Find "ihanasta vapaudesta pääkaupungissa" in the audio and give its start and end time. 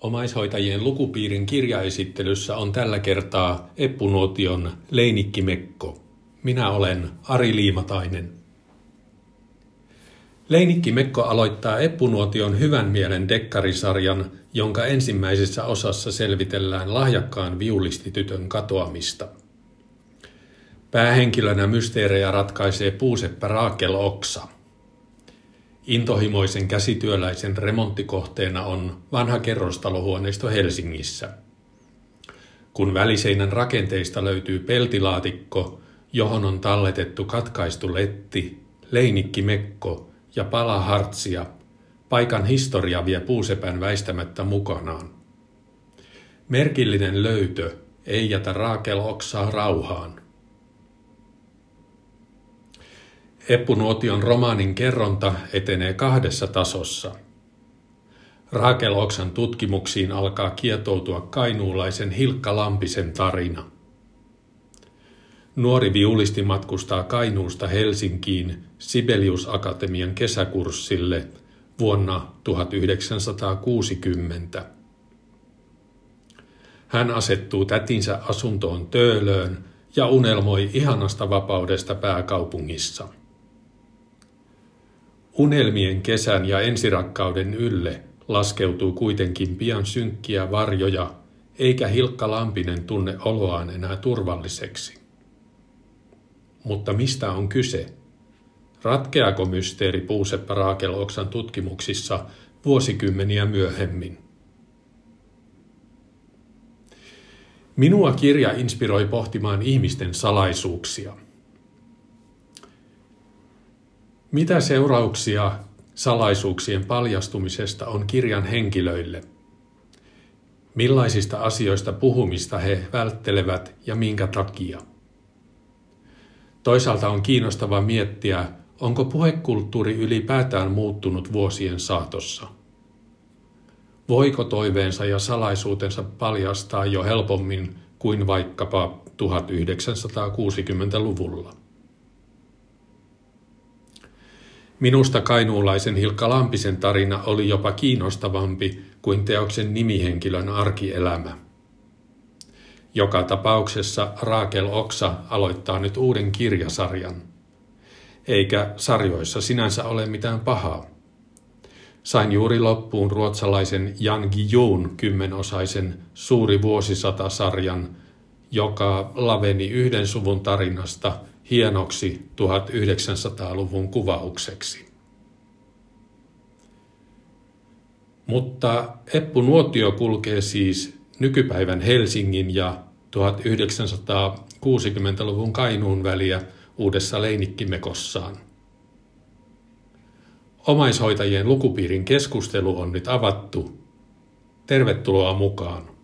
80.72-83.08